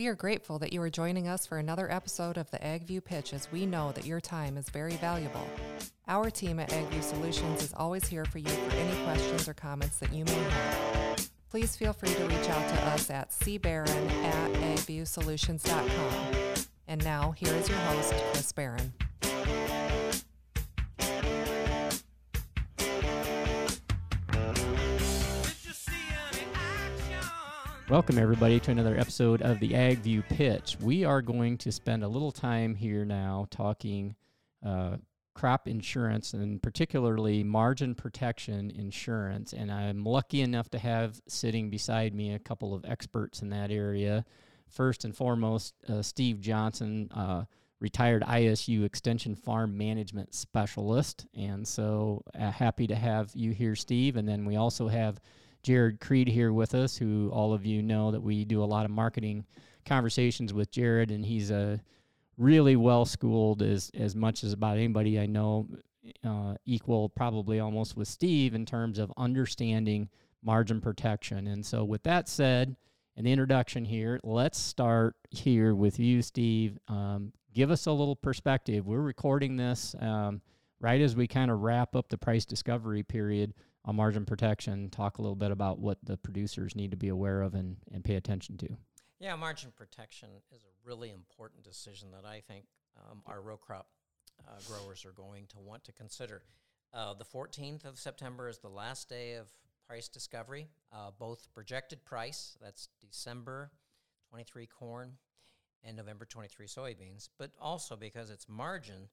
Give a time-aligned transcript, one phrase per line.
[0.00, 3.34] We are grateful that you are joining us for another episode of the AgView Pitch
[3.34, 5.46] as we know that your time is very valuable.
[6.08, 9.98] Our team at AgView Solutions is always here for you for any questions or comments
[9.98, 11.28] that you may have.
[11.50, 16.64] Please feel free to reach out to us at cbarron at agviewsolutions.com.
[16.88, 18.94] And now, here is your host, Chris Barron.
[27.90, 30.76] Welcome, everybody, to another episode of the Ag View Pitch.
[30.80, 34.14] We are going to spend a little time here now talking
[34.64, 34.98] uh,
[35.34, 39.52] crop insurance and particularly margin protection insurance.
[39.52, 43.72] And I'm lucky enough to have sitting beside me a couple of experts in that
[43.72, 44.24] area.
[44.68, 47.42] First and foremost, uh, Steve Johnson, uh,
[47.80, 51.26] retired ISU Extension Farm Management Specialist.
[51.34, 54.14] And so uh, happy to have you here, Steve.
[54.14, 55.20] And then we also have
[55.62, 58.84] Jarod Creed here with us, who all of you know that we do a lot
[58.84, 59.44] of marketing
[59.84, 61.80] conversations with Jarod, and he's a
[62.36, 65.68] really well schooled as as much as about anybody I know,
[66.24, 70.08] uh, equal probably almost with Steve in terms of understanding
[70.42, 71.46] margin protection.
[71.46, 72.76] And so, with that said,
[73.16, 74.18] an introduction here.
[74.22, 76.78] Let's start here with you, Steve.
[76.88, 78.86] Um, give us a little perspective.
[78.86, 80.40] We're recording this um,
[80.80, 83.52] right as we kind of wrap up the price discovery period
[83.84, 87.42] on margin protection, talk a little bit about what the producers need to be aware
[87.42, 88.68] of and, and pay attention to.
[89.18, 92.64] Yeah, margin protection is a really important decision that I think
[92.96, 93.88] um, our row crop
[94.46, 96.42] uh, growers are going to want to consider.
[96.92, 99.48] Uh, the 14th of September is the last day of
[99.86, 103.70] price discovery, uh, both projected price, that's December
[104.30, 105.12] 23 corn
[105.84, 109.08] and November 23 soybeans, but also because it's margin,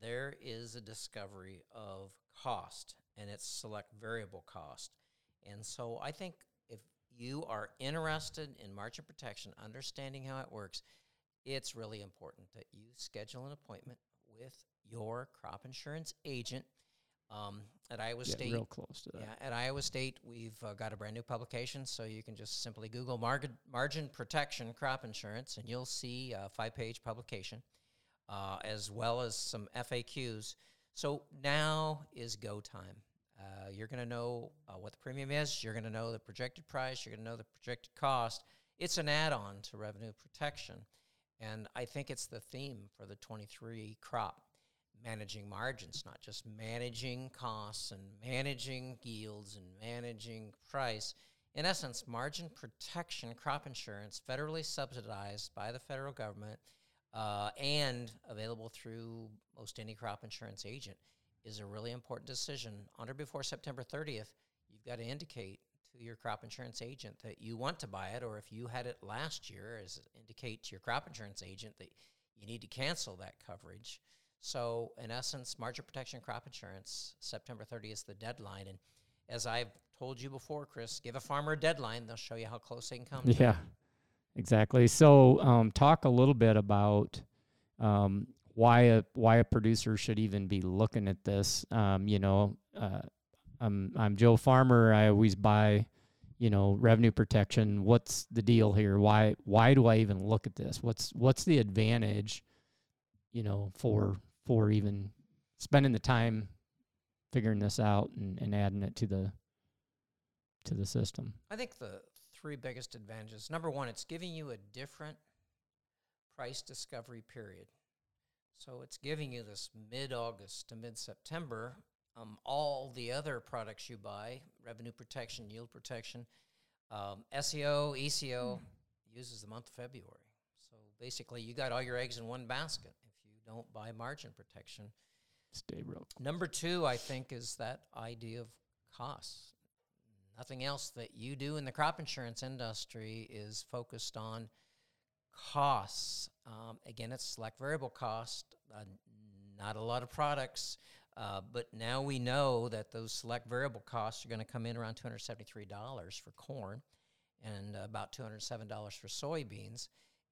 [0.00, 4.92] there is a discovery of cost and its select variable cost.
[5.50, 6.34] And so I think
[6.68, 6.80] if
[7.16, 10.82] you are interested in margin protection, understanding how it works,
[11.44, 13.98] it's really important that you schedule an appointment
[14.38, 14.54] with
[14.90, 16.64] your crop insurance agent.
[17.30, 19.20] Um, at Iowa Get State, real close to that.
[19.20, 22.62] yeah, at Iowa State, we've uh, got a brand new publication, so you can just
[22.62, 27.62] simply Google margin, margin protection crop insurance, and you'll see a five-page publication,
[28.30, 30.54] uh, as well as some FAQs.
[30.94, 33.02] So now is go time.
[33.38, 35.62] Uh, you're going to know uh, what the premium is.
[35.62, 37.04] You're going to know the projected price.
[37.04, 38.44] You're going to know the projected cost.
[38.78, 40.76] It's an add-on to revenue protection,
[41.40, 44.42] and I think it's the theme for the 23 crop
[45.04, 51.14] managing margins, not just managing costs and managing yields and managing price.
[51.54, 56.58] In essence, margin protection crop insurance, federally subsidized by the federal government
[57.14, 60.96] uh, and available through most any crop insurance agent,
[61.44, 62.74] is a really important decision.
[62.98, 64.30] On or before September 30th,
[64.70, 65.60] you've got to indicate
[65.92, 68.86] to your crop insurance agent that you want to buy it, or if you had
[68.86, 71.90] it last year, as indicate to your crop insurance agent that
[72.38, 74.00] you need to cancel that coverage.
[74.40, 78.68] So, in essence, margin protection crop insurance, September 30th is the deadline.
[78.68, 78.78] And
[79.28, 82.58] as I've told you before, Chris, give a farmer a deadline, they'll show you how
[82.58, 83.22] close they can come.
[83.24, 83.56] Yeah,
[84.36, 84.86] exactly.
[84.86, 87.20] So, um, talk a little bit about
[87.80, 88.28] um,
[88.58, 91.64] why a why a producer should even be looking at this.
[91.70, 93.02] Um, you know, uh,
[93.60, 94.92] I'm I'm Joe Farmer.
[94.92, 95.86] I always buy,
[96.38, 97.84] you know, revenue protection.
[97.84, 98.98] What's the deal here?
[98.98, 100.82] Why why do I even look at this?
[100.82, 102.42] What's what's the advantage?
[103.32, 105.12] You know, for for even
[105.58, 106.48] spending the time
[107.32, 109.32] figuring this out and, and adding it to the
[110.64, 111.34] to the system.
[111.48, 112.00] I think the
[112.34, 115.16] three biggest advantages number one, it's giving you a different
[116.36, 117.68] price discovery period.
[118.58, 121.76] So it's giving you this mid August to mid September.
[122.16, 126.26] Um, all the other products you buy, revenue protection, yield protection,
[126.90, 128.60] um, SCO, ECO,
[129.14, 130.26] uses the month of February.
[130.68, 134.30] So basically, you got all your eggs in one basket if you don't buy margin
[134.36, 134.86] protection.
[135.52, 136.08] Stay broke.
[136.18, 138.48] Number two, I think, is that idea of
[138.96, 139.52] costs.
[140.36, 144.48] Nothing else that you do in the crop insurance industry is focused on
[145.52, 146.28] costs.
[146.46, 148.84] Um, again, it's select variable cost, uh,
[149.58, 150.78] not a lot of products,
[151.16, 154.76] uh, but now we know that those select variable costs are going to come in
[154.76, 156.82] around $273 for corn
[157.44, 159.88] and about $207 for soybeans.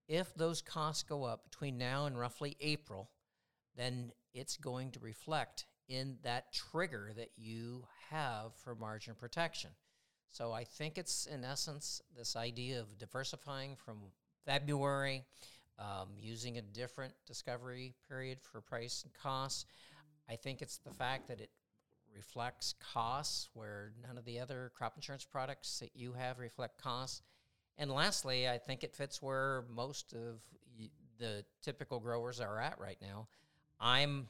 [0.08, 3.10] If those costs go up between now and roughly April,
[3.76, 9.70] then it's going to reflect in that trigger that you have for margin protection.
[10.30, 13.98] So I think it's in essence this idea of diversifying from
[14.46, 15.24] February,
[15.78, 19.66] um, using a different discovery period for price and costs.
[20.28, 21.50] I think it's the fact that it
[22.14, 27.20] reflects costs where none of the other crop insurance products that you have reflect costs.
[27.78, 30.40] And lastly, I think it fits where most of
[31.18, 33.28] the typical growers are at right now.
[33.80, 34.28] I'm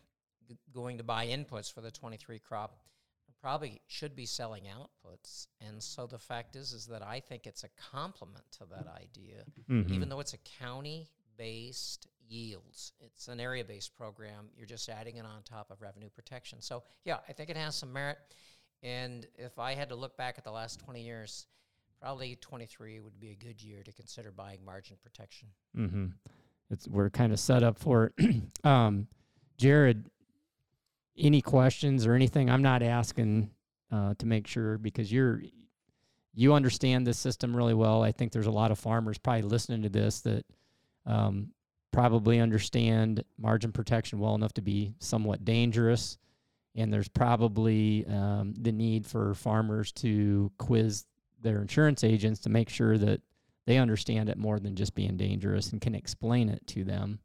[0.49, 2.79] g- going to buy inputs for the 23 crop.
[3.41, 5.47] Probably should be selling outputs.
[5.61, 9.44] And so the fact is is that I think it's a complement to that idea.
[9.69, 9.91] Mhm.
[9.91, 14.50] Even though it's a county based yields, it's an area based program.
[14.56, 16.61] You're just adding it on top of revenue protection.
[16.61, 18.19] So, yeah, I think it has some merit.
[18.83, 21.47] And if I had to look back at the last 20 years,
[22.00, 25.49] probably 23 would be a good year to consider buying margin protection.
[25.77, 26.06] Mm-hmm.
[26.71, 28.43] It's we're kind of set up for it.
[28.65, 29.06] um,
[29.59, 30.05] Jarod,
[31.19, 32.51] any questions or anything?
[32.51, 33.51] I'm not asking
[33.91, 35.43] uh, to make sure because you're
[36.35, 38.03] you understand this system really well.
[38.03, 40.45] I think there's a lot of farmers probably listening to this that
[41.07, 41.49] um,
[41.93, 46.19] probably understand margin protection well enough to be somewhat dangerous.
[46.75, 51.07] And there's probably um, the need for farmers to quiz
[51.41, 53.23] their insurance agents to make sure that
[53.67, 57.19] they understand it more than just being dangerous and can explain it to them.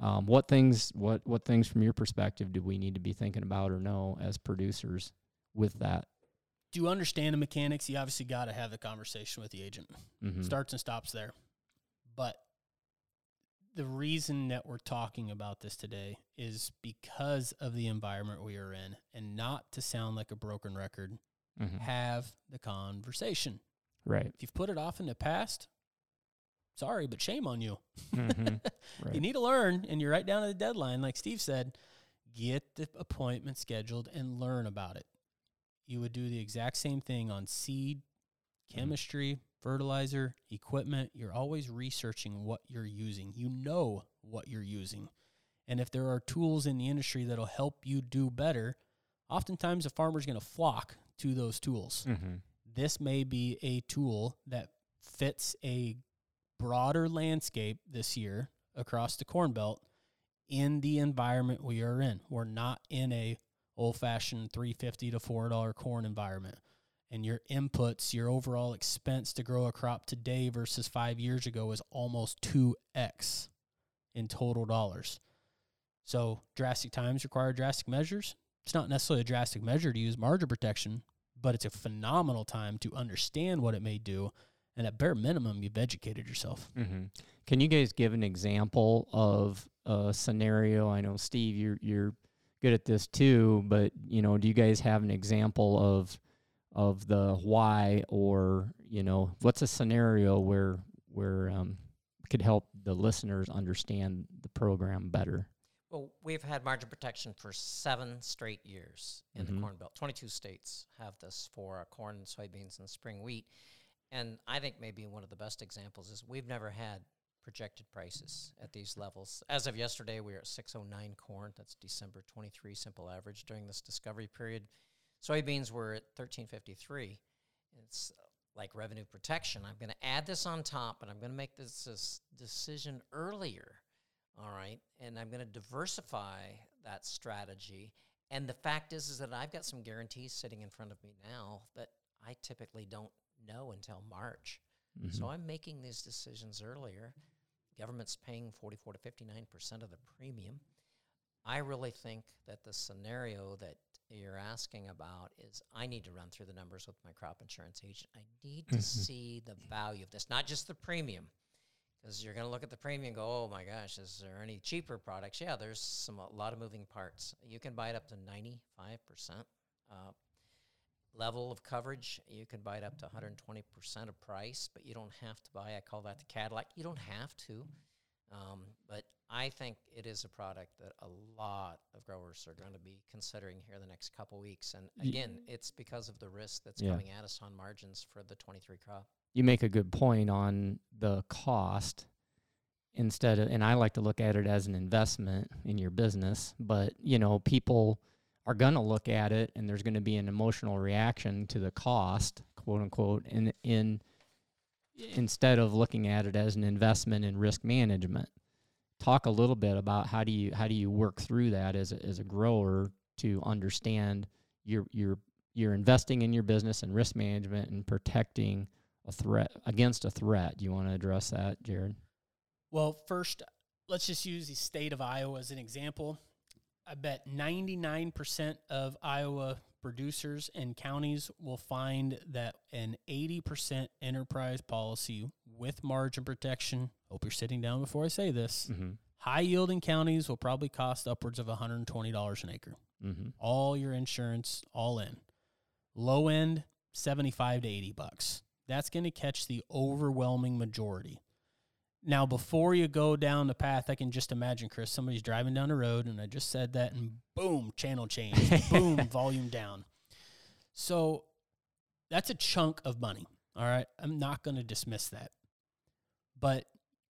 [0.00, 3.42] Um, what things, what what things from your perspective do we need to be thinking
[3.42, 5.12] about or know as producers
[5.54, 6.06] with that?
[6.72, 7.88] Do you understand the mechanics?
[7.90, 9.88] You obviously got to have the conversation with the agent.
[10.24, 10.42] Mm-hmm.
[10.42, 11.32] Starts and stops there.
[12.16, 12.36] But
[13.74, 18.72] the reason that we're talking about this today is because of the environment we are
[18.72, 21.18] in, and not to sound like a broken record.
[21.60, 21.78] Mm-hmm.
[21.78, 23.60] Have the conversation.
[24.06, 24.26] Right.
[24.26, 25.68] If you've put it off in the past,
[26.80, 27.78] sorry, but shame on you.
[28.14, 28.56] Mm-hmm.
[29.04, 29.14] Right.
[29.14, 31.00] You need to learn, and you're right down to the deadline.
[31.00, 31.78] Like Steve said,
[32.36, 35.06] get the appointment scheduled and learn about it.
[35.86, 38.02] You would do the exact same thing on seed,
[38.74, 41.12] chemistry, fertilizer, equipment.
[41.14, 43.32] You're always researching what you're using.
[43.34, 45.08] You know what you're using.
[45.66, 48.76] And if there are tools in the industry that'll help you do better,
[49.30, 52.36] oftentimes a farmer's going to flock to those tools mm-hmm.
[52.74, 54.70] this may be a tool that
[55.02, 55.96] fits a
[56.60, 59.80] broader landscape this year across the corn belt
[60.48, 62.20] in the environment we are in.
[62.28, 63.38] We're not in a
[63.78, 66.58] old fashioned 350 to $4 corn environment.
[67.10, 71.72] And your inputs, your overall expense to grow a crop today versus 5 years ago
[71.72, 73.48] is almost 2x
[74.14, 75.18] in total dollars.
[76.04, 78.36] So, drastic times require drastic measures.
[78.64, 81.02] It's not necessarily a drastic measure to use margin protection,
[81.40, 84.32] but it's a phenomenal time to understand what it may do.
[84.76, 86.70] And at bare minimum, you've educated yourself.
[86.76, 87.04] Mm-hmm.
[87.46, 90.88] Can you guys give an example of a scenario?
[90.88, 92.14] I know Steve, you're you're
[92.62, 96.18] good at this too, but you know, do you guys have an example of
[96.72, 100.78] of the why or you know, what's a scenario where
[101.12, 101.76] where um,
[102.30, 105.48] could help the listeners understand the program better?
[105.90, 109.46] Well, we've had margin protection for seven straight years in Mhm.
[109.56, 109.94] the Corn Belt.
[109.96, 113.46] 22 states have this for uh, corn, soybeans, and spring wheat.
[114.12, 117.02] And I think maybe one of the best examples is we've never had
[117.42, 119.42] projected prices at these levels.
[119.48, 121.52] As of yesterday, we are at 609 corn.
[121.56, 124.64] That's December 23 simple average during this discovery period.
[125.22, 127.18] Soybeans were at 1353.
[127.84, 128.22] It's uh,
[128.56, 129.62] like revenue protection.
[129.64, 133.00] I'm going to add this on top, and I'm going to make this, this decision
[133.12, 133.72] earlier.
[134.38, 134.78] All right.
[134.98, 136.40] And I'm going to diversify
[136.84, 137.92] that strategy.
[138.30, 141.14] And the fact is, is that I've got some guarantees sitting in front of me
[141.22, 141.88] now that
[142.26, 143.10] I typically don't
[143.46, 144.60] know until March.
[145.10, 145.30] So Mhm.
[145.30, 147.14] I'm making these decisions earlier.
[147.78, 150.60] Government's paying 44 to 59% of the premium.
[151.44, 153.78] I really think that the scenario that
[154.10, 157.82] you're asking about is I need to run through the numbers with my crop insurance
[157.84, 158.10] agent.
[158.14, 158.82] I need to Mhm.
[158.82, 161.30] see the value of this, not just the premium.
[162.00, 164.42] Because you're going to look at the premium and go, oh my gosh, is there
[164.42, 165.38] any cheaper products?
[165.40, 167.34] Yeah, there's some a lot of moving parts.
[167.42, 169.46] You can buy it up to 95%
[169.90, 170.12] uh,
[171.14, 172.20] level of coverage.
[172.28, 175.74] You can buy it up to 120% of price, but you don't have to buy.
[175.76, 176.66] I call that the Cadillac.
[176.76, 177.64] You don't have to.
[178.32, 181.08] Um, but I think it is a product that a
[181.40, 184.74] lot of growers are going to be considering here the next couple weeks.
[184.74, 186.90] And again, it's because of the risk that's Yeah.
[186.90, 189.06] coming at us on margins for the 23 crop.
[189.32, 192.06] you make a good point on the cost
[192.94, 196.52] instead of and I like to look at it as an investment in your business,
[196.58, 198.00] but you know, people
[198.46, 201.58] are going to look at it and there's going to be an emotional reaction to
[201.58, 204.00] the cost, quote unquote, in in
[205.14, 208.28] instead of looking at it as an investment in risk management.
[208.98, 211.92] Talk a little bit about how do you how do you work through that as
[211.92, 214.26] a, as a grower to understand
[214.64, 215.18] your you're
[215.54, 218.66] you're investing in your business and risk management and protecting
[219.06, 220.56] a threat against a threat.
[220.56, 221.94] Do you want to address that, Jarod?
[222.70, 223.42] Well, first,
[223.88, 226.18] let's just use the state of Iowa as an example.
[226.90, 235.30] I bet 99% of Iowa producers and counties will find that an 80% enterprise policy
[235.56, 236.90] with margin protection.
[237.10, 238.68] Hope you're sitting down before I say this.
[238.72, 238.90] Mm-hmm.
[239.18, 242.74] High yielding counties will probably cost upwards of $120 an acre.
[243.04, 243.28] Mm-hmm.
[243.38, 245.18] All your insurance, all in.
[245.94, 248.42] Low end, 75 to 80 bucks.
[248.66, 251.20] That's going to catch the overwhelming majority.
[252.04, 255.68] Now, before you go down the path, I can just imagine, Chris, somebody's driving down
[255.68, 259.84] the road, and I just said that, and boom, channel change, boom, volume down.
[260.72, 261.24] So
[262.10, 263.26] that's a chunk of money.
[263.54, 263.86] All right.
[263.98, 265.30] I'm not going to dismiss that.
[266.40, 266.64] But,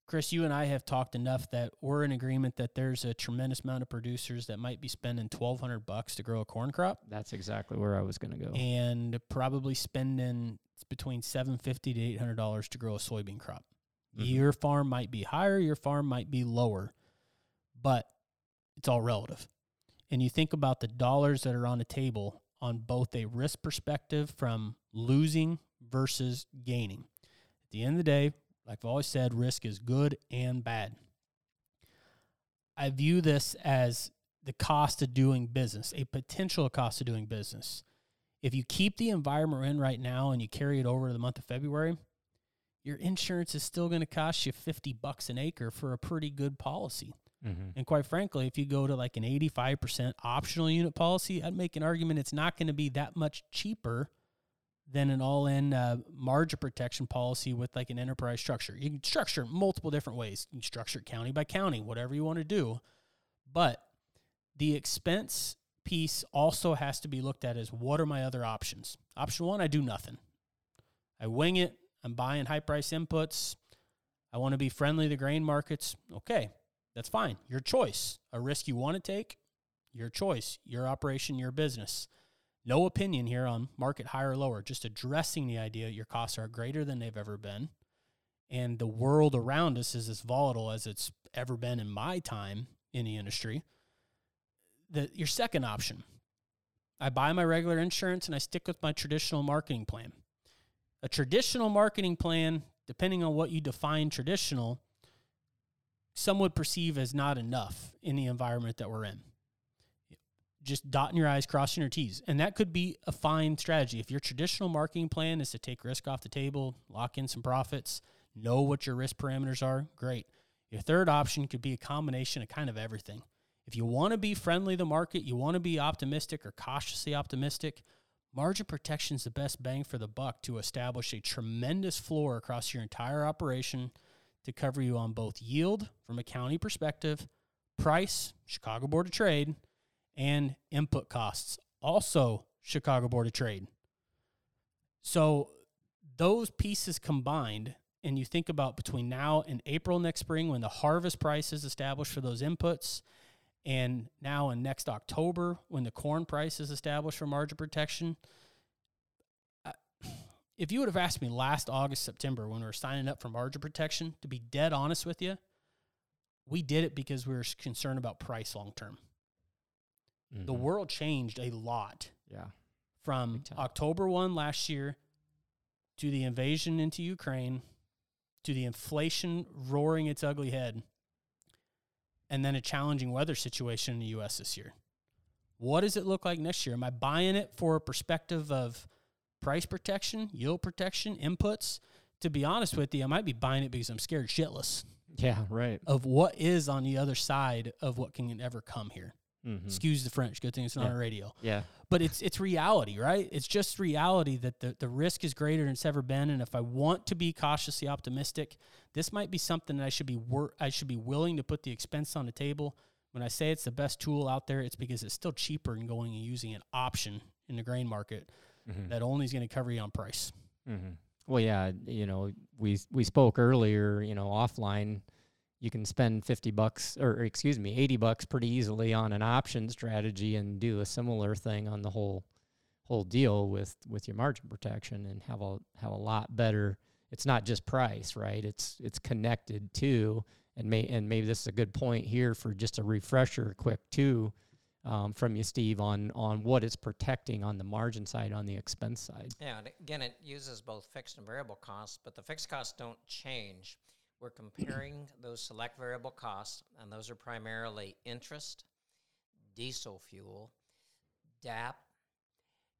[0.07, 3.61] Chris, you and I have talked enough that we're in agreement that there's a tremendous
[3.61, 7.31] amount of producers that might be spending 1200 bucks to grow a corn crop That's
[7.31, 8.51] exactly where I was going to go.
[8.51, 13.63] and probably spending between 750 to $800 to grow a soybean crop.
[14.17, 14.33] Mhm.
[14.33, 16.93] Your farm might be higher, your farm might be lower,
[17.81, 18.11] but
[18.77, 19.47] it's all relative.
[20.09, 23.61] And you think about the dollars that are on the table on both a risk
[23.61, 27.05] perspective from losing versus gaining.
[27.63, 28.33] At the end of the day,
[28.67, 30.95] like I've always said, risk is good and bad.
[32.77, 34.11] I view this as
[34.43, 37.83] the cost of doing business, a potential cost of doing business.
[38.41, 41.19] If you keep the environment in right now and you carry it over to the
[41.19, 41.97] month of February,
[42.83, 46.29] your insurance is still going to cost you 50 bucks an acre for a pretty
[46.29, 47.13] good policy.
[47.45, 47.69] Mm-hmm.
[47.75, 51.75] And quite frankly, if you go to like an 85% optional unit policy, I'd make
[51.75, 54.09] an argument it's not going to be that much cheaper
[54.91, 58.75] than an all in uh, margin protection policy with like an enterprise structure.
[58.77, 60.47] You can structure it multiple different ways.
[60.51, 62.79] You can structure it county by county, whatever you want to do.
[63.51, 63.81] But
[64.57, 68.97] the expense piece also has to be looked at as what are my other options?
[69.17, 70.17] Option one, I do nothing.
[71.19, 71.75] I wing it.
[72.03, 73.55] I'm buying high price inputs.
[74.33, 75.95] I want to be friendly to grain markets.
[76.15, 76.51] Okay,
[76.95, 77.37] that's fine.
[77.47, 78.19] Your choice.
[78.33, 79.37] A risk you want to take,
[79.93, 82.07] your choice, your operation, your business.
[82.65, 86.47] No opinion here on market higher or lower, just addressing the idea your costs are
[86.47, 87.69] greater than they've ever been.
[88.49, 92.67] And the world around us is as volatile as it's ever been in my time
[92.93, 93.63] in the industry.
[94.89, 96.03] The, your second option,
[96.99, 100.11] I buy my regular insurance and I stick with my traditional marketing plan.
[101.03, 104.79] A traditional marketing plan, depending on what you define traditional,
[106.13, 109.21] some would perceive as not enough in the environment that we're in.
[110.63, 112.21] Just dotting your I's, crossing your T's.
[112.27, 113.99] And that could be a fine strategy.
[113.99, 117.41] If your traditional marketing plan is to take risk off the table, lock in some
[117.41, 118.01] profits,
[118.35, 120.27] know what your risk parameters are, great.
[120.69, 123.23] Your third option could be a combination of kind of everything.
[123.65, 126.51] If you want to be friendly to the market, you want to be optimistic or
[126.51, 127.81] cautiously optimistic,
[128.33, 132.73] margin protection is the best bang for the buck to establish a tremendous floor across
[132.73, 133.91] your entire operation
[134.43, 137.27] to cover you on both yield from a county perspective,
[137.77, 139.55] price, Chicago Board of Trade,
[140.15, 143.67] and input costs, also Chicago Board of Trade.
[145.01, 145.49] So
[146.17, 150.69] those pieces combined, and you think about between now and April next spring when the
[150.69, 153.01] harvest price is established for those inputs,
[153.65, 158.17] and now in next October when the corn price is established for margin protection.
[159.65, 159.73] I-
[160.57, 163.29] If you would have asked me last August, September when we were signing up for
[163.29, 165.37] margin protection, to be dead honest with you,
[166.45, 168.99] we did it because we were concerned about price long term.
[170.31, 170.59] The Mhm.
[170.59, 172.51] world changed a lot Yeah.
[173.03, 174.97] from October 1 last year
[175.97, 177.63] to the invasion into Ukraine
[178.43, 180.83] to the inflation roaring its ugly head
[182.31, 184.73] and then a challenging weather situation in the US this year.
[185.57, 186.73] What does it look like next year?
[186.73, 188.87] Am I buying it for a perspective of
[189.41, 191.79] price protection, yield protection, inputs?
[192.21, 194.85] To be honest with you, I might be buying it because I'm scared shitless
[195.17, 195.43] Yeah.
[195.49, 195.81] Right.
[195.85, 199.13] of what is on the other side of what can ever come here.
[199.45, 199.65] Mm-hmm.
[199.65, 200.39] Excuse the French.
[200.41, 200.91] Good thing it's not Yeah.
[200.91, 201.61] on radio Yeah.
[201.89, 203.27] but it's it's reality, right?
[203.31, 206.29] It's just reality that the, the risk is greater than it's ever been.
[206.29, 208.55] And if I want to be cautiously optimistic,
[208.93, 211.63] this might be something that I should be wor- I should be willing to put
[211.63, 212.75] the expense on the table.
[213.13, 215.85] When I say it's the best tool out there, it's because it's still cheaper than
[215.87, 218.29] going and using an option in the grain market
[218.69, 218.89] Mm-hmm.
[218.89, 220.31] that only is going to cover you on price.
[220.69, 220.91] Mm-hmm.
[221.25, 224.03] Well, yeah, you know, we we spoke earlier.
[224.03, 225.01] You know, offline,
[225.61, 229.69] you can spend fifty bucks, or, excuse me, eighty bucks pretty easily on an option
[229.69, 232.25] strategy, and do a similar thing on the whole
[232.85, 236.77] whole deal with with your margin protection, and have a have a lot better.
[237.11, 238.43] It's not just price, right?
[238.43, 240.25] It's it's connected to,
[240.57, 243.79] and may and maybe this is a good point here for just a refresher, quick
[243.91, 244.33] too.
[244.83, 248.55] Um, from you, Steve, on on what it's protecting on the margin side, on the
[248.55, 249.31] expense side.
[249.39, 252.97] Yeah, and again, it uses both fixed and variable costs, but the fixed costs don't
[253.05, 253.77] change.
[254.21, 258.65] We're comparing those select variable costs, and those are primarily interest,
[259.55, 260.51] diesel fuel,
[261.41, 261.75] DAP,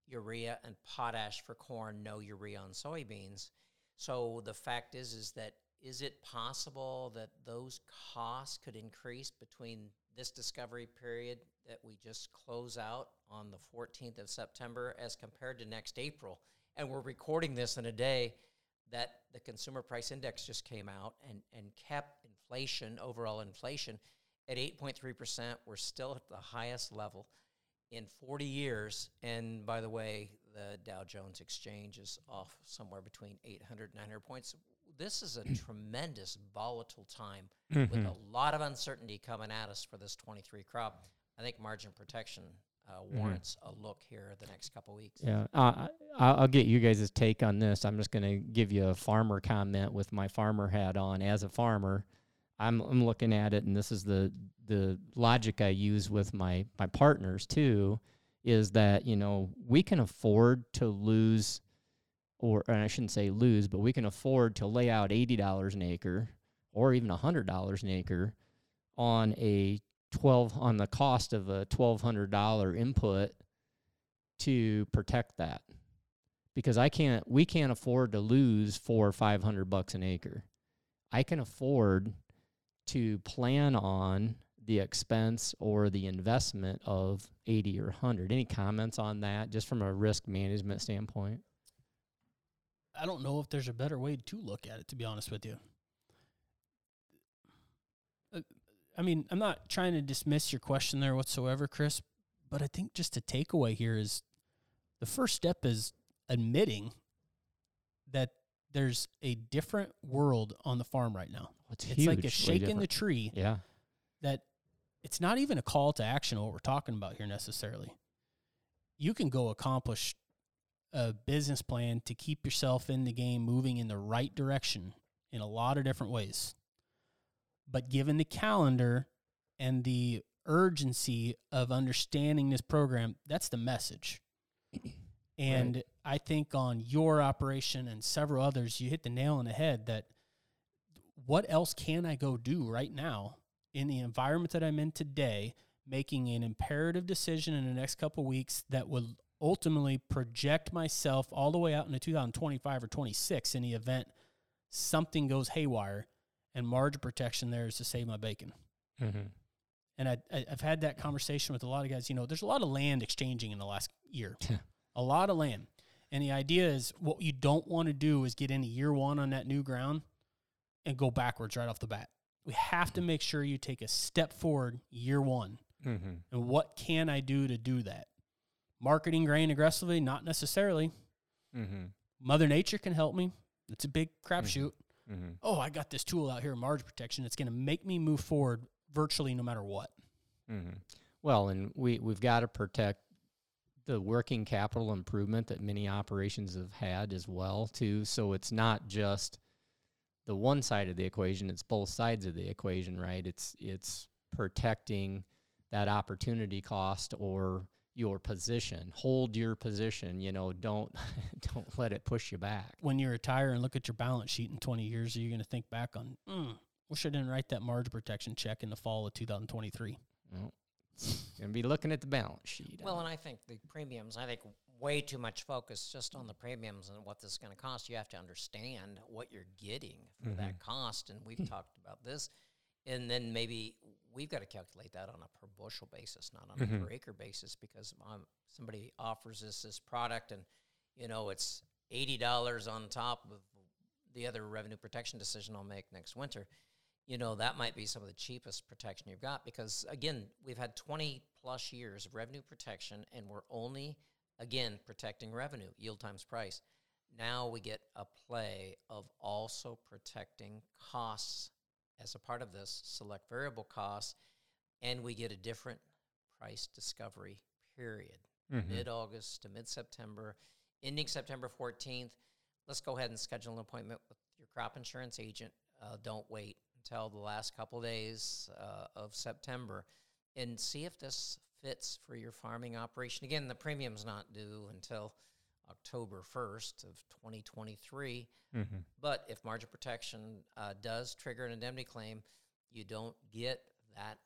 [0.07, 3.49] urea, and potash for corn, no urea on soybeans.
[3.97, 7.79] So the fact is, is that is it possible that those
[8.13, 14.19] costs could increase between this discovery period that we just close out on the 14th
[14.19, 16.39] of September as compared to next April?
[16.77, 18.35] And we're recording this in a day
[18.91, 23.97] that the consumer price index just came out and, and kept inflation, overall inflation,
[24.49, 25.55] at 8.3%.
[25.65, 27.27] We're still at the highest level
[27.91, 29.09] in 40 years.
[29.23, 34.19] And by the way, the Dow Jones Exchange is off somewhere between 800 and 900
[34.21, 34.55] points.
[34.97, 38.07] This is a tremendous volatile time with Mhm.
[38.07, 41.07] a lot of uncertainty coming at us for this 23 crop.
[41.37, 42.43] I think margin protection
[42.89, 45.21] uh, warrants a look here the next couple weeks.
[45.23, 45.87] Yeah, uh,
[46.19, 47.85] I- I'll get you guys' take on this.
[47.85, 51.21] I'm just going to give you a farmer comment with my farmer hat on.
[51.21, 52.03] As a farmer,
[52.59, 54.31] I'm I'm looking at it, and this is the
[54.67, 57.99] the logic I use with my my partners too,
[58.43, 61.61] is that you know we can afford to lose,
[62.39, 65.73] or and I shouldn't say lose, but we can afford to lay out eighty dollars
[65.75, 66.29] an acre,
[66.73, 68.33] or even hundred dollars an acre,
[68.97, 69.79] on a
[70.11, 73.31] twelve on the cost of a twelve hundred dollar input
[74.39, 75.61] to protect that
[76.55, 80.43] because I can't we can't afford to lose four or five hundred bucks an acre.
[81.11, 82.13] I can afford
[82.87, 88.31] to plan on the expense or the investment of eighty or hundred.
[88.31, 91.41] Any comments on that, just from a risk management standpoint?
[92.99, 95.31] I don't know if there's a better way to look at it, to be honest
[95.31, 95.57] with you.
[98.33, 98.41] Uh,
[98.97, 102.01] I mean, I'm not trying to dismiss your question there whatsoever, Chris,
[102.49, 104.23] but I think just a takeaway here is
[104.99, 105.93] the first step is
[106.29, 106.93] admitting
[108.11, 108.31] that
[108.73, 111.49] there's a different world on the farm right now.
[111.71, 113.57] It's, It's like a shake in the tree yeah.
[114.21, 114.41] that
[115.03, 117.91] it's not even a call to action what we're talking about here necessarily.
[118.97, 120.15] You can go accomplish
[120.93, 124.93] a business plan to keep yourself in the game moving in the right direction
[125.31, 126.55] in a lot of different ways.
[127.69, 129.07] But given the calendar
[129.59, 134.21] and the urgency of understanding this program, that's the message.
[135.37, 139.51] And I think on your operation and several others, you hit the nail on the
[139.53, 140.05] head that
[141.25, 143.37] what else can I go do right now
[143.73, 145.55] in the environment that I'm in today,
[145.87, 151.51] making an imperative decision in the next couple weeks that will ultimately project myself all
[151.51, 154.07] the way out into 2025 or 26 in the event
[154.69, 156.07] something goes haywire
[156.53, 158.53] and margin protection there is to save my bacon.
[159.01, 159.27] Mm-hmm.
[159.97, 162.09] And I, I, I've had that conversation with a lot of guys.
[162.09, 164.37] You know, there's a lot of land exchanging in the last year,
[164.95, 165.67] a lot of land.
[166.11, 169.19] And the idea is what you don't want to do is get into year one
[169.19, 170.01] on that new ground
[170.85, 172.09] and go backwards right off the bat.
[172.45, 175.59] We have to make sure you take a step forward year one.
[175.85, 176.13] Mm-hmm.
[176.31, 178.07] And what can I do to do that?
[178.81, 179.99] Marketing grain aggressively?
[179.99, 180.91] Not necessarily.
[181.55, 181.85] Mm-hmm.
[182.21, 183.31] Mother Nature can help me.
[183.69, 184.71] It's a big crapshoot.
[185.11, 185.31] Mm-hmm.
[185.43, 187.25] Oh, I got this tool out here, margin protection.
[187.25, 189.89] It's going to make me move forward virtually no matter what.
[190.49, 190.77] Mm-hmm.
[191.23, 193.01] Well, and we we've got to protect
[193.85, 198.05] the working capital improvement that many operations have had as well too.
[198.05, 199.39] So it's not just
[200.27, 203.25] the one side of the equation; it's both sides of the equation, right?
[203.25, 205.23] It's it's protecting
[205.71, 208.91] that opportunity cost or your position.
[208.95, 210.19] Hold your position.
[210.21, 210.93] You know, don't
[211.53, 212.73] don't let it push you back.
[212.81, 215.39] When you retire and look at your balance sheet in 20 years, are you going
[215.39, 216.55] to think back on, mm,
[216.89, 219.97] wish I didn't write that margin protection check in the fall of 2023?
[220.31, 220.53] Well,
[221.39, 222.79] gonna be looking at the balance sheet.
[222.83, 224.41] Well, and I think the premiums, I think
[224.81, 227.87] way too much focus just on the premiums and what this is going to cost.
[227.87, 231.09] You have to understand what you're getting for that cost.
[231.09, 232.29] And we've talked about this.
[232.87, 233.75] And then maybe
[234.13, 237.13] we've got to calculate that on a per bushel basis, not on a per acre
[237.13, 240.41] basis, because um, somebody offers us this product and,
[240.95, 243.37] you know, it's $80 on top of
[244.13, 246.47] the other revenue protection decision I'll make next winter
[247.07, 250.57] you know, that might be some of the cheapest protection you've got because, again, we've
[250.57, 253.97] had 20 plus years of revenue protection and we're only,
[254.39, 256.61] again, protecting revenue, yield times price.
[257.17, 261.49] Now we get a play of also protecting costs
[261.99, 264.15] as a part of this, select variable costs,
[264.81, 265.79] and we get a different
[266.39, 267.39] price discovery
[267.75, 268.19] period
[268.51, 268.67] Mhm.
[268.67, 270.35] mid August to mid September,
[270.83, 272.17] ending September 14th.
[272.67, 275.53] Let's go ahead and schedule an appointment with your crop insurance agent.
[275.79, 279.85] Uh, don't wait until the last couple days uh, of September
[280.35, 283.25] and see if this fits for your farming operation.
[283.25, 285.13] Again, the premium's not due until
[285.71, 288.27] October 1st of 2023.
[288.55, 288.75] Mm-hmm.
[289.01, 292.21] But if margin protection uh, does trigger an indemnity claim,
[292.71, 293.59] you don't get
[293.95, 294.17] that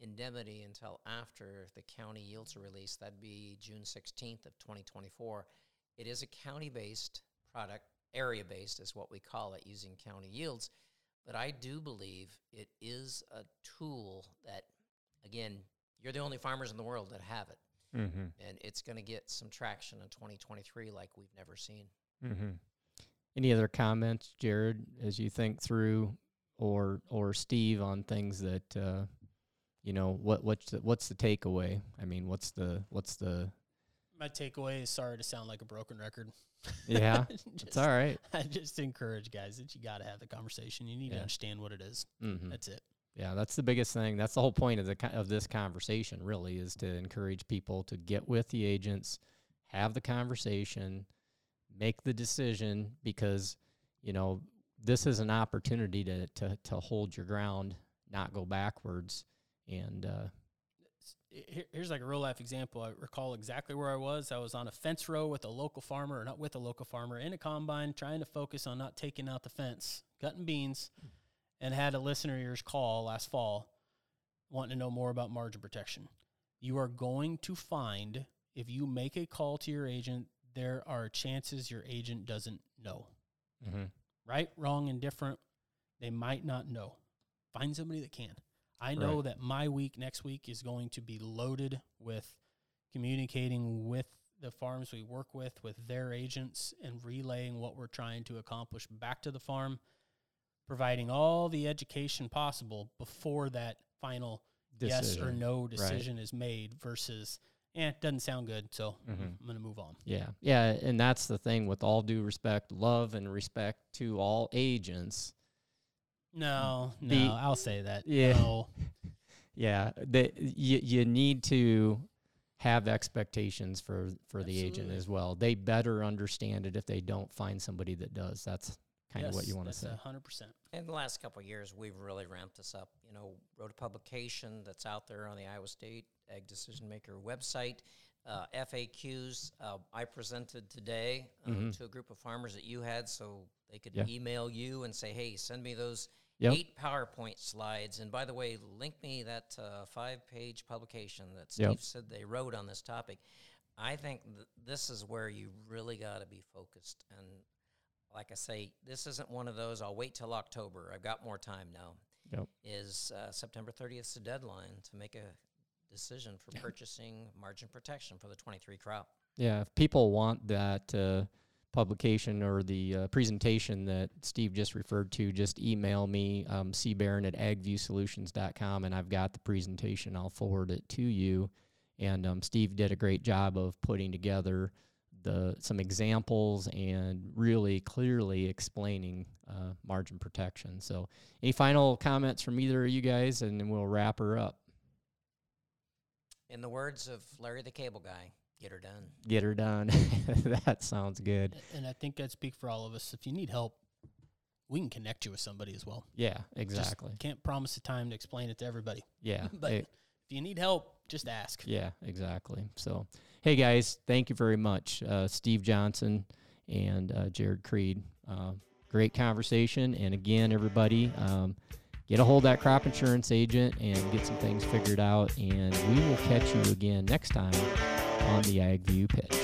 [0.00, 3.00] indemnity until after the county yields are released.
[3.00, 5.46] That'd be June 16th of 2024.
[5.98, 10.70] It is a county-based product, area based, is what we call it, using county yields.
[11.26, 13.42] But I do believe it is a
[13.78, 14.62] tool that,
[15.24, 15.58] again,
[16.02, 17.58] you're the only farmers in the world that have it.
[17.96, 18.20] Mm-hmm.
[18.48, 21.86] And it's going to get some traction in 2023 like we've never seen.
[22.24, 22.50] Mm-hmm.
[23.36, 26.16] Any other comments, Jarod, as you think through,
[26.58, 29.06] or or Steve on things that uh,
[29.82, 31.80] you know what what's the, what's the takeaway?
[32.00, 33.50] I mean, what's the what's the
[34.20, 36.30] My takeaway is sorry to sound like a broken record.
[36.86, 37.24] yeah?
[37.30, 38.18] Just- it's all right.
[38.32, 40.86] I just encourage guys that you got to have the conversation.
[40.86, 42.06] You need to understand what it is.
[42.22, 42.50] Mm-hmm.
[42.50, 42.80] That's it.
[43.14, 44.16] Yeah, that's the biggest thing.
[44.16, 46.22] That's the whole point of the of this conversation.
[46.22, 49.18] Really, is to encourage people to get with the agents,
[49.66, 51.04] have the conversation,
[51.78, 53.56] make the decision because
[54.02, 54.40] you know
[54.82, 57.74] this is an opportunity to to to hold your ground,
[58.10, 59.24] not go backwards,
[59.68, 60.28] and uh,
[61.72, 62.82] Here's like a real life example.
[62.82, 64.30] I recall exactly where I was.
[64.30, 66.84] I was on a fence row with a local farmer, or not with a local
[66.84, 70.90] farmer, in a combine, trying to focus on not taking out the fence, cutting beans,
[71.62, 73.68] and had a listener of yours call last fall
[74.50, 76.08] wanting to know more about margin protection.
[76.60, 81.08] You are going to find if you make a call to your agent, there are
[81.08, 83.06] chances your agent doesn't know.
[83.66, 83.84] Mm-hmm.
[84.26, 85.38] right, wrong, indifferent,
[86.00, 86.96] they might not know.
[87.54, 88.34] Find somebody that can.
[88.80, 89.24] I know Right.
[89.24, 92.34] that my week next week is going to be loaded with
[92.92, 94.06] communicating with
[94.40, 98.86] the farms we work with, with their agents, and relaying what we're trying to accomplish
[98.88, 99.78] back to the farm,
[100.72, 104.42] providing all the education possible before that final
[104.80, 107.38] yes or no decision is made versus,
[107.76, 109.20] eh, it doesn't sound good, so Mhm.
[109.38, 109.94] I'm going to move on.
[110.06, 111.66] Yeah, yeah, and that's the thing.
[111.66, 115.34] With all due respect, love and respect to all agents.
[116.32, 118.06] No, no, The- I'll say that.
[118.06, 118.32] Yeah.
[118.32, 118.68] No.
[119.54, 122.00] Yeah, that you you need to
[122.56, 125.34] have expectations for for the agent as well.
[125.34, 128.42] They better understand it if they don't find somebody that does.
[128.44, 128.78] That's
[129.12, 129.90] kind of what you want to say.
[130.02, 130.52] hundred percent.
[130.72, 132.88] In the last couple of years, we've really ramped this up.
[133.06, 137.18] You know, wrote a publication that's out there on the Iowa State Ag Decision Maker
[137.22, 137.78] website.
[138.24, 141.76] Uh, FAQs uh, I presented today uh, Mhm.
[141.76, 144.06] to a group of farmers that you had, so they could Yeah.
[144.08, 146.08] email you and say, "Hey, send me those
[146.38, 146.52] Yep.
[146.54, 151.68] eight PowerPoint slides." And by the way, link me that uh, five-page publication that Steve
[151.70, 151.80] Yep.
[151.80, 153.18] said they wrote on this topic.
[153.76, 157.44] I think th- this is where you really got to be focused and
[158.14, 159.82] like I say, this isn't one of those.
[159.82, 160.92] I'll wait till October.
[160.94, 161.94] I've got more time now.
[162.32, 162.48] Yep.
[162.64, 165.34] Is uh, September 30th is the deadline to make a
[165.90, 169.08] decision for purchasing margin protection for the 23 crop?
[169.36, 171.24] Yeah, if people want that uh,
[171.72, 177.26] publication or the uh, presentation that Steve just referred to, just email me, um, cbarron
[177.26, 180.16] at agviewsolutions.com, and I've got the presentation.
[180.16, 181.50] I'll forward it to you.
[181.98, 184.72] And um, Steve did a great job of putting together
[185.22, 190.80] the some examples and really clearly explaining uh, margin protection.
[190.80, 191.08] So,
[191.42, 194.58] any final comments from either of you guys, and then we'll wrap her up.
[196.48, 199.04] In the words of Larry the Cable Guy, get her done.
[199.26, 199.86] Get her done.
[200.66, 201.56] that sounds good.
[201.74, 203.14] And I think I'd speak for all of us.
[203.14, 203.74] If you need help,
[204.68, 206.04] we can connect you with somebody as well.
[206.14, 207.12] Yeah, Just exactly.
[207.18, 209.02] can't promise the time to explain it to everybody.
[209.22, 209.46] Yeah.
[209.60, 209.88] but it-
[210.30, 211.62] if you need help, just ask.
[211.66, 212.64] Yeah, exactly.
[212.74, 213.06] So,
[213.42, 216.24] hey guys, thank you very much, uh, Steve Johnson
[216.68, 218.02] and uh, Jarod Creed.
[218.28, 218.52] Uh,
[218.88, 221.54] great conversation, and again, everybody, um,
[222.08, 225.36] get a hold of that crop insurance agent and get some things figured out.
[225.36, 227.54] And we will catch you again next time
[228.30, 229.41] on the Ag View Pitch.